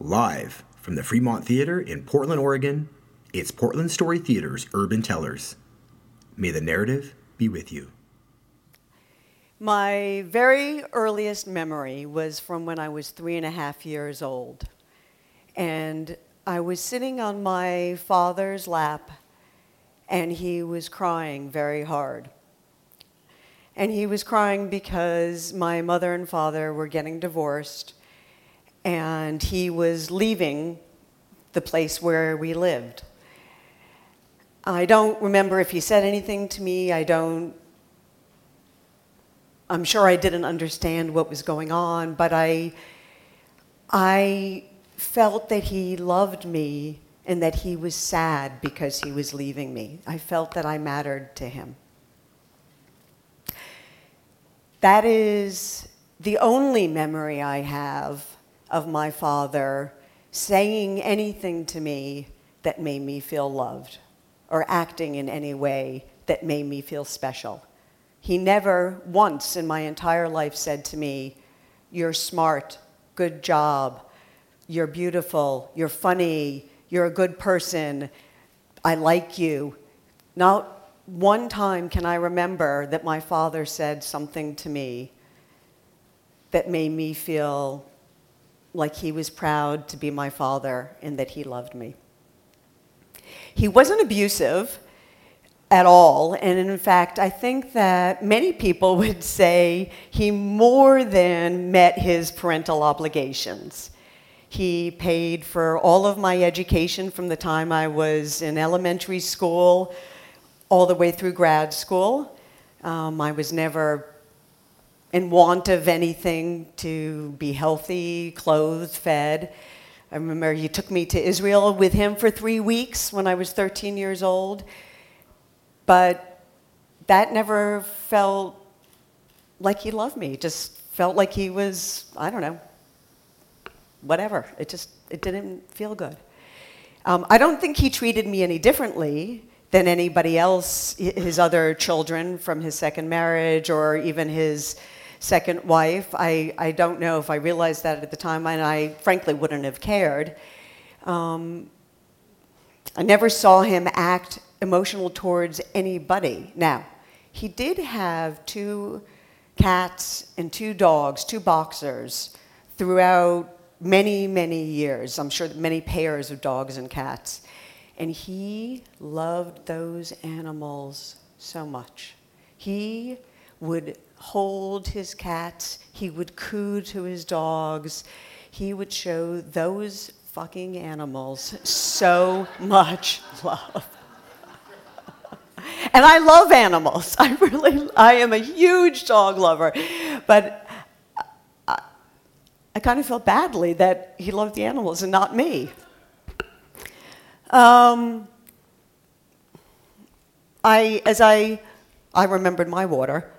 [0.00, 2.88] Live from the Fremont Theater in Portland, Oregon,
[3.32, 5.56] it's Portland Story Theater's Urban Tellers.
[6.36, 7.90] May the narrative be with you.
[9.58, 14.68] My very earliest memory was from when I was three and a half years old.
[15.56, 19.10] And I was sitting on my father's lap,
[20.08, 22.30] and he was crying very hard.
[23.74, 27.94] And he was crying because my mother and father were getting divorced,
[28.84, 30.78] and he was leaving
[31.52, 33.02] the place where we lived.
[34.64, 36.92] I don't remember if he said anything to me.
[36.92, 37.54] I don't.
[39.70, 42.72] I'm sure I didn't understand what was going on, but I,
[43.90, 44.64] I
[44.96, 50.00] felt that he loved me and that he was sad because he was leaving me.
[50.06, 51.76] I felt that I mattered to him.
[54.80, 55.88] That is
[56.18, 58.37] the only memory I have
[58.70, 59.92] of my father
[60.30, 62.28] saying anything to me
[62.62, 63.98] that made me feel loved
[64.50, 67.64] or acting in any way that made me feel special.
[68.20, 71.36] He never once in my entire life said to me,
[71.90, 72.78] You're smart,
[73.14, 74.02] good job,
[74.66, 78.10] you're beautiful, you're funny, you're a good person,
[78.84, 79.76] I like you.
[80.36, 85.12] Not one time can I remember that my father said something to me
[86.50, 87.84] that made me feel
[88.78, 91.96] like he was proud to be my father and that he loved me.
[93.52, 94.78] He wasn't abusive
[95.70, 101.72] at all, and in fact, I think that many people would say he more than
[101.72, 103.90] met his parental obligations.
[104.48, 109.94] He paid for all of my education from the time I was in elementary school
[110.70, 112.38] all the way through grad school.
[112.82, 114.14] Um, I was never
[115.12, 119.52] in want of anything to be healthy, clothed, fed.
[120.12, 123.52] I remember he took me to Israel with him for three weeks when I was
[123.52, 124.64] 13 years old.
[125.86, 126.42] But
[127.06, 128.62] that never felt
[129.60, 130.34] like he loved me.
[130.34, 132.60] It just felt like he was, I don't know,
[134.02, 134.46] whatever.
[134.58, 136.16] It just, it didn't feel good.
[137.06, 142.38] Um, I don't think he treated me any differently than anybody else, his other children
[142.38, 144.76] from his second marriage or even his
[145.20, 146.14] second wife.
[146.14, 149.64] I, I don't know if I realized that at the time, and I frankly wouldn't
[149.64, 150.36] have cared.
[151.04, 151.70] Um,
[152.96, 156.52] I never saw him act emotional towards anybody.
[156.56, 156.86] Now,
[157.30, 159.02] he did have two
[159.56, 162.36] cats and two dogs, two boxers,
[162.76, 165.18] throughout many, many years.
[165.18, 167.42] I'm sure many pairs of dogs and cats.
[167.98, 172.14] And he loved those animals so much.
[172.56, 173.18] He
[173.60, 178.04] would hold his cats, he would coo to his dogs,
[178.50, 183.86] he would show those fucking animals so much love.
[185.92, 187.16] and I love animals.
[187.18, 189.72] I really, I am a huge dog lover.
[190.26, 190.68] But
[191.66, 191.80] I,
[192.74, 195.70] I kind of felt badly that he loved the animals and not me.
[197.50, 198.28] Um,
[200.62, 201.60] I, as I,
[202.14, 203.32] I remembered my water.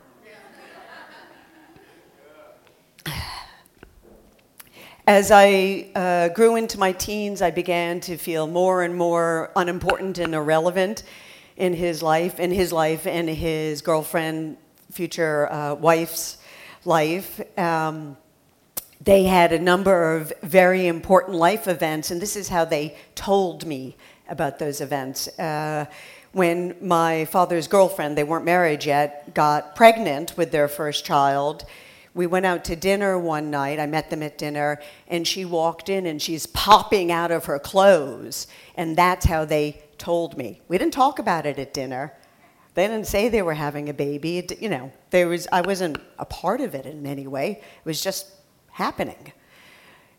[5.09, 10.19] As I uh, grew into my teens, I began to feel more and more unimportant
[10.19, 11.01] and irrelevant
[11.57, 14.57] in his life, in his life, and his girlfriend,
[14.91, 16.37] future uh, wife's
[16.85, 17.41] life.
[17.57, 18.17] Um,
[19.01, 23.65] they had a number of very important life events, and this is how they told
[23.65, 23.97] me
[24.27, 25.27] about those events.
[25.39, 25.87] Uh,
[26.33, 31.65] when my father's girlfriend, they weren't married yet, got pregnant with their first child,
[32.13, 33.79] we went out to dinner one night.
[33.79, 37.59] I met them at dinner, and she walked in and she's popping out of her
[37.59, 38.47] clothes.
[38.75, 40.61] And that's how they told me.
[40.67, 42.13] We didn't talk about it at dinner.
[42.73, 44.39] They didn't say they were having a baby.
[44.39, 47.51] It, you know, there was, I wasn't a part of it in any way.
[47.51, 48.27] It was just
[48.71, 49.33] happening.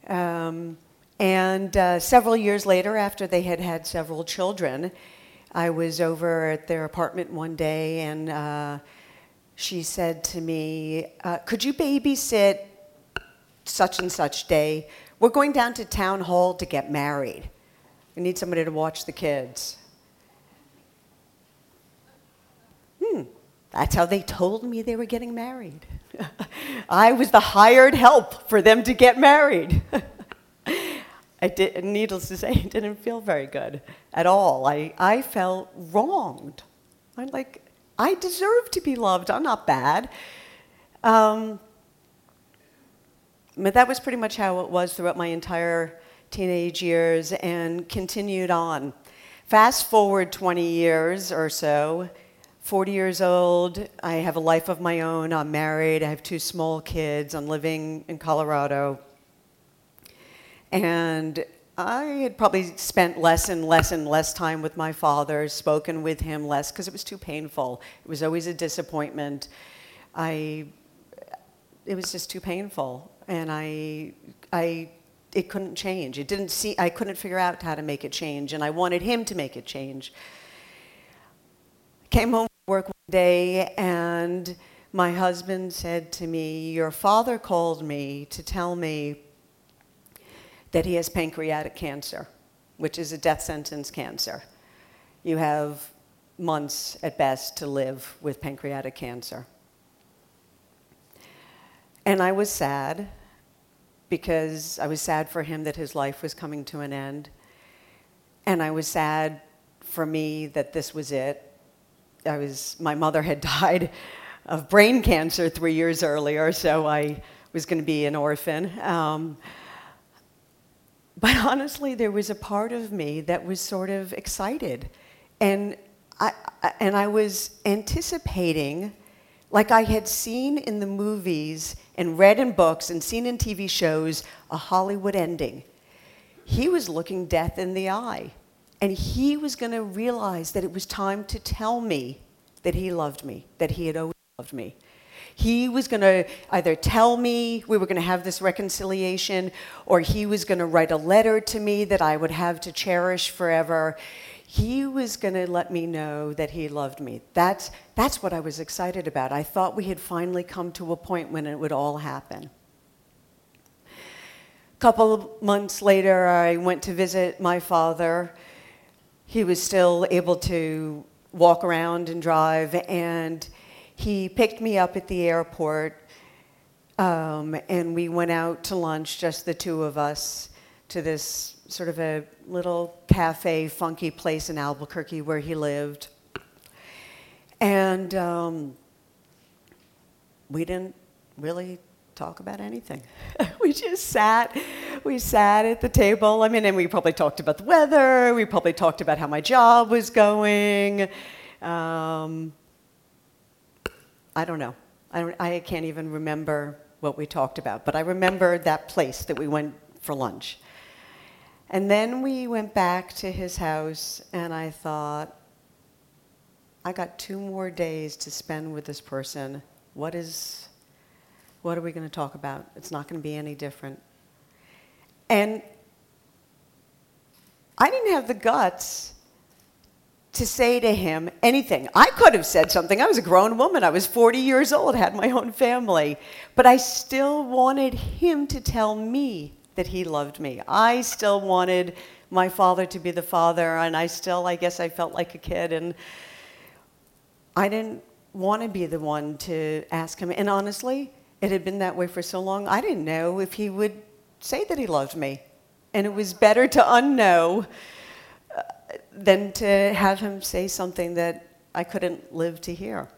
[0.07, 0.77] Um,
[1.19, 4.91] and uh, several years later, after they had had several children,
[5.53, 8.79] I was over at their apartment one day, and uh,
[9.61, 12.61] she said to me, uh, Could you babysit
[13.65, 14.89] such and such day?
[15.19, 17.51] We're going down to town hall to get married.
[18.17, 19.77] We need somebody to watch the kids.
[23.05, 23.23] Hmm,
[23.71, 25.85] that's how they told me they were getting married.
[26.89, 29.83] I was the hired help for them to get married.
[31.43, 33.83] I did, needless to say, it didn't feel very good
[34.15, 34.67] at all.
[34.67, 36.62] I, I felt wronged.
[37.17, 37.60] I'm like,
[38.00, 39.31] I deserve to be loved.
[39.31, 40.08] I'm not bad.
[41.05, 41.61] Um,
[43.58, 46.00] but that was pretty much how it was throughout my entire
[46.31, 48.94] teenage years and continued on.
[49.49, 52.08] Fast forward 20 years or so,
[52.61, 56.38] 40 years old, I have a life of my own, I'm married, I have two
[56.38, 58.99] small kids, I'm living in Colorado.
[60.73, 61.44] And
[61.87, 66.21] I had probably spent less and less and less time with my father, spoken with
[66.21, 67.81] him less because it was too painful.
[68.05, 69.49] It was always a disappointment.
[70.15, 70.67] I,
[71.87, 74.12] it was just too painful, and I,
[74.53, 74.91] I,
[75.35, 76.19] it couldn't change.
[76.19, 76.75] It didn't see.
[76.79, 79.56] I couldn't figure out how to make it change, and I wanted him to make
[79.56, 80.12] it change.
[82.11, 84.56] Came home from work one day, and
[84.93, 89.23] my husband said to me, "Your father called me to tell me."
[90.73, 92.29] That he has pancreatic cancer,
[92.77, 94.43] which is a death sentence cancer.
[95.23, 95.91] You have
[96.39, 99.47] months at best to live with pancreatic cancer.
[102.07, 103.09] And I was sad
[104.09, 107.31] because I was sad for him that his life was coming to an end.
[108.47, 109.43] And I was sad
[109.81, 111.47] for me that this was it.
[112.27, 113.91] I was, my mother had died
[114.47, 117.23] of brain cancer three years earlier, so I
[117.53, 118.71] was going to be an orphan.
[118.81, 119.37] Um,
[121.21, 124.89] but honestly, there was a part of me that was sort of excited.
[125.41, 125.77] And
[126.19, 126.33] I,
[126.81, 128.93] and I was anticipating,
[129.51, 133.69] like I had seen in the movies and read in books and seen in TV
[133.69, 135.65] shows, a Hollywood ending.
[136.45, 138.33] He was looking death in the eye.
[138.83, 142.21] And he was going to realize that it was time to tell me
[142.63, 144.75] that he loved me, that he had always loved me.
[145.35, 149.53] He was going to either tell me we were going to have this reconciliation,
[149.87, 152.73] or he was going to write a letter to me that I would have to
[152.73, 153.97] cherish forever.
[154.47, 157.21] He was going to let me know that he loved me.
[157.35, 159.31] That's, that's what I was excited about.
[159.31, 162.51] I thought we had finally come to a point when it would all happen.
[163.87, 168.35] A couple of months later, I went to visit my father.
[169.27, 173.49] He was still able to walk around and drive, and
[174.00, 175.94] he picked me up at the airport,
[176.99, 180.49] um, and we went out to lunch, just the two of us,
[180.88, 186.08] to this sort of a little cafe, funky place in Albuquerque where he lived.
[187.61, 188.75] And um,
[190.49, 190.94] we didn't
[191.37, 191.79] really
[192.14, 193.02] talk about anything.
[193.61, 194.56] we just sat.
[195.05, 196.43] We sat at the table.
[196.43, 198.32] I mean, and we probably talked about the weather.
[198.35, 201.06] We probably talked about how my job was going.
[201.61, 202.55] Um,
[204.35, 204.75] I don't know.
[205.12, 209.38] I, I can't even remember what we talked about, but I remember that place that
[209.38, 210.59] we went for lunch.
[211.69, 215.37] And then we went back to his house, and I thought,
[216.85, 219.62] I got two more days to spend with this person.
[219.94, 220.69] What is,
[221.62, 222.67] what are we going to talk about?
[222.76, 224.00] It's not going to be any different.
[225.29, 225.62] And
[227.79, 229.15] I didn't have the guts
[230.32, 231.88] to say to him anything.
[231.94, 233.00] I could have said something.
[233.00, 233.82] I was a grown woman.
[233.82, 236.17] I was 40 years old, had my own family.
[236.55, 240.62] But I still wanted him to tell me that he loved me.
[240.69, 241.97] I still wanted
[242.31, 245.38] my father to be the father, and I still, I guess, I felt like a
[245.38, 245.73] kid.
[245.73, 245.94] And
[247.56, 248.03] I didn't
[248.33, 250.31] want to be the one to ask him.
[250.31, 251.11] And honestly,
[251.41, 254.00] it had been that way for so long, I didn't know if he would
[254.38, 255.43] say that he loved me.
[255.93, 257.66] And it was better to unknow
[259.12, 263.09] than to have him say something that I couldn't live to hear.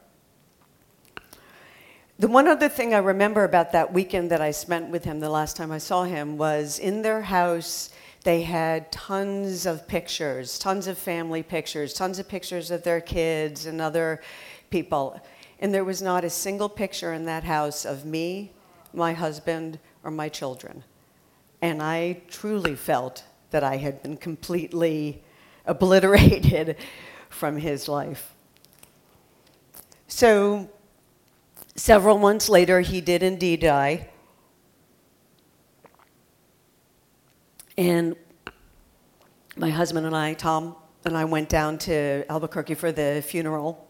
[2.18, 5.30] The one other thing I remember about that weekend that I spent with him the
[5.30, 7.90] last time I saw him was in their house,
[8.22, 13.66] they had tons of pictures, tons of family pictures, tons of pictures of their kids
[13.66, 14.20] and other
[14.70, 15.20] people.
[15.58, 18.52] And there was not a single picture in that house of me,
[18.92, 20.84] my husband, or my children.
[21.60, 25.22] And I truly felt that I had been completely
[25.66, 26.76] obliterated
[27.28, 28.34] from his life.
[30.08, 30.70] So,
[31.74, 34.10] several months later, he did indeed die.
[37.78, 38.16] And
[39.56, 43.88] my husband and I, Tom and I, went down to Albuquerque for the funeral.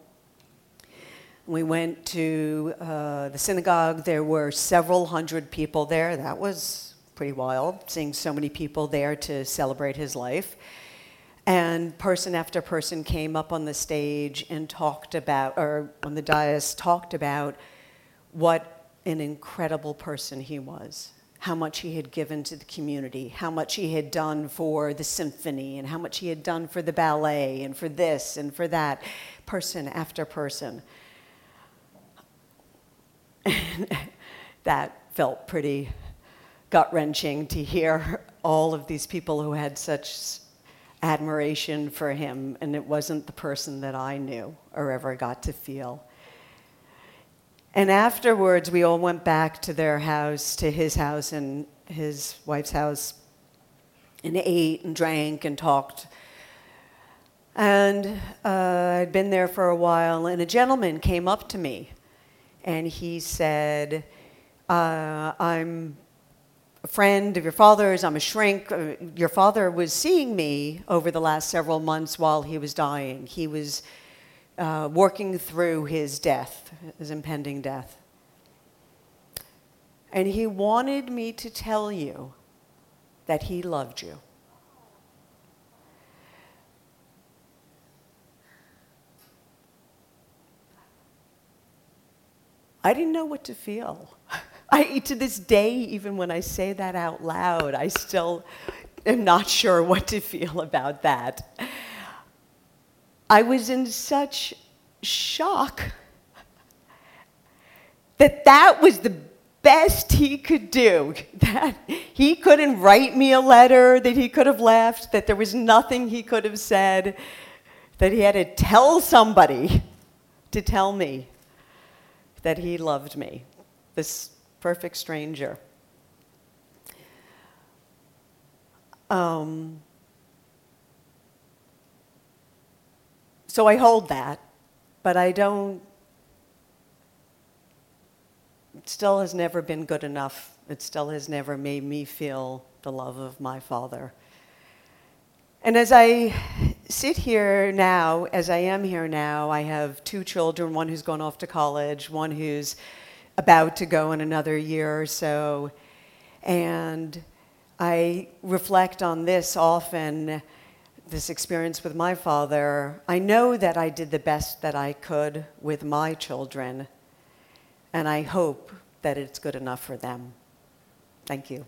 [1.45, 4.05] We went to uh, the synagogue.
[4.05, 6.15] There were several hundred people there.
[6.15, 10.55] That was pretty wild, seeing so many people there to celebrate his life.
[11.45, 16.21] And person after person came up on the stage and talked about, or on the
[16.21, 17.55] dais, talked about
[18.31, 23.51] what an incredible person he was, how much he had given to the community, how
[23.51, 26.93] much he had done for the symphony, and how much he had done for the
[26.93, 29.03] ballet, and for this and for that,
[29.45, 30.81] person after person.
[34.63, 35.89] that felt pretty
[36.69, 40.15] gut wrenching to hear all of these people who had such
[41.03, 45.53] admiration for him, and it wasn't the person that I knew or ever got to
[45.53, 46.03] feel.
[47.75, 52.71] And afterwards, we all went back to their house, to his house and his wife's
[52.71, 53.13] house,
[54.23, 56.07] and ate and drank and talked.
[57.55, 61.91] And uh, I'd been there for a while, and a gentleman came up to me
[62.63, 64.05] and he said,
[64.69, 65.97] uh, I'm
[66.83, 68.71] a friend of your father's, I'm a shrink.
[68.71, 73.25] Uh, Your father was seeing me over the last several months while he was dying.
[73.25, 73.83] He was
[74.57, 77.97] uh, working through his death, his impending death.
[80.11, 82.33] And he wanted me to tell you
[83.27, 84.19] that he loved you.
[92.83, 94.17] I didn't know what to feel.
[94.73, 98.43] I, to this day, even when I say that out loud, I still
[99.05, 101.59] am not sure what to feel about that.
[103.29, 104.55] I was in such
[105.03, 105.83] shock
[108.17, 109.15] that that was the
[109.61, 111.13] best he could do.
[111.35, 115.53] That he couldn't write me a letter, that he could have left, that there was
[115.53, 117.15] nothing he could have said,
[117.99, 119.83] that he had to tell somebody
[120.49, 121.27] to tell me
[122.41, 123.43] that he loved me,
[123.93, 124.32] this
[124.63, 125.57] perfect stranger.
[129.09, 129.81] Um,
[133.45, 134.39] so I hold that,
[135.03, 135.81] but I don't,
[138.77, 140.57] it still has never been good enough.
[140.69, 144.13] It still has never made me feel the love of my father.
[145.61, 146.33] And as I
[146.87, 151.19] sit here now, as I am here now, I have two children one who's gone
[151.19, 152.77] off to college, one who's
[153.37, 155.71] about to go in another year or so.
[156.43, 157.23] And
[157.79, 160.41] I reflect on this often,
[161.09, 163.01] this experience with my father.
[163.07, 166.87] I know that I did the best that I could with my children,
[167.91, 168.71] and I hope
[169.01, 170.33] that it's good enough for them.
[171.25, 171.65] Thank you.